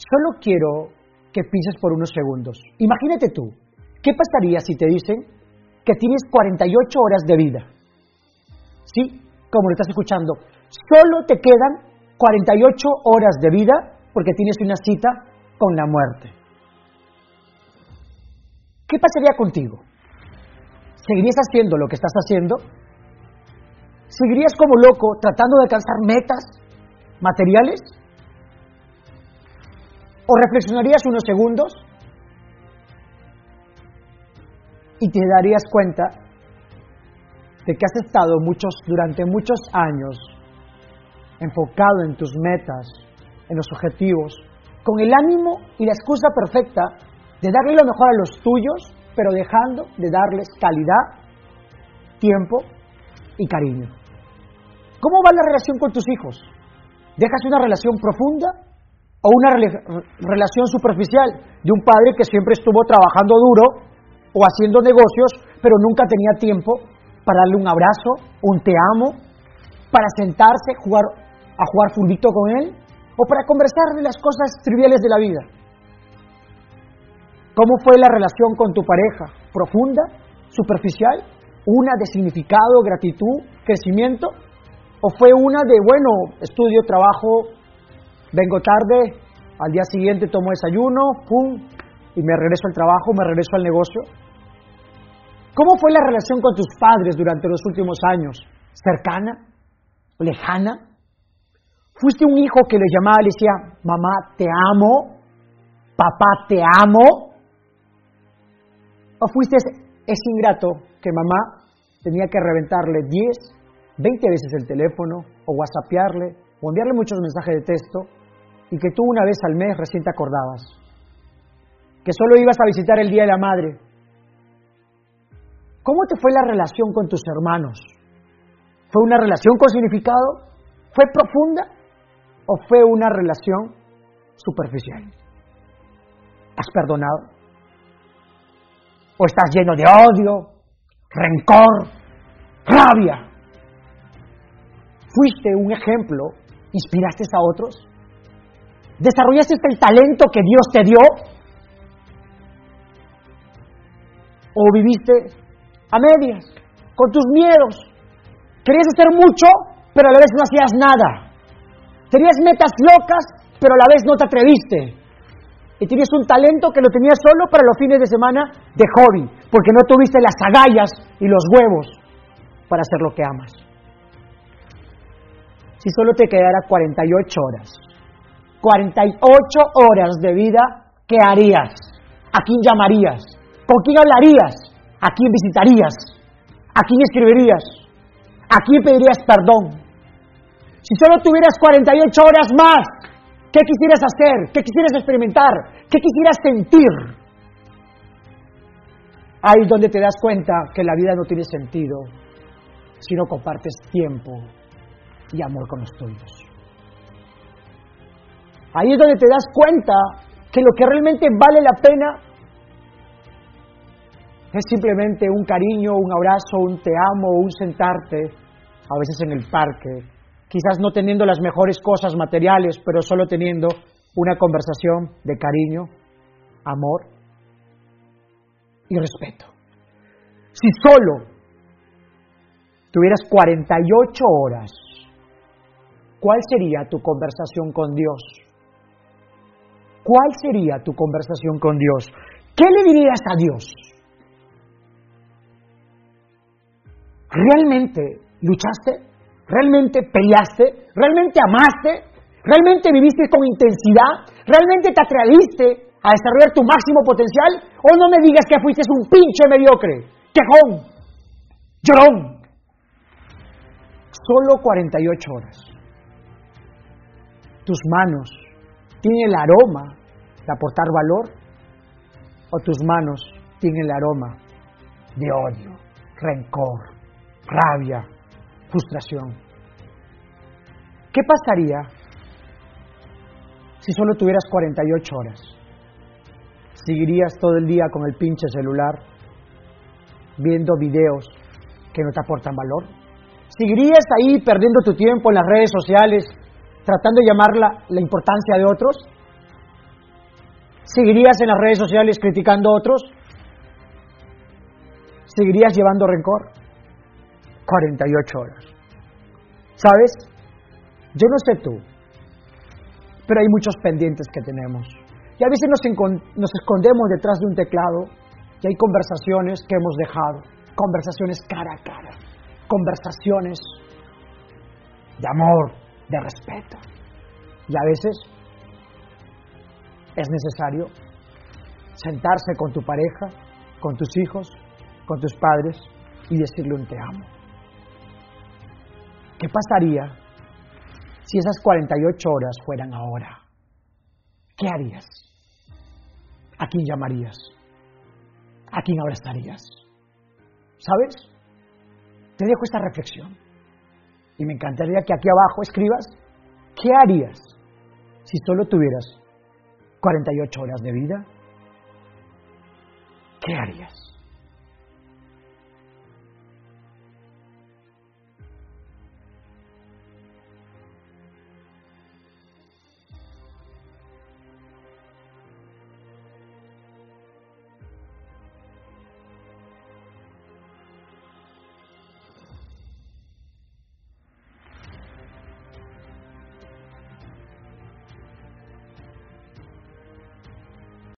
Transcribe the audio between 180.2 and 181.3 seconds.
de vida, ¿qué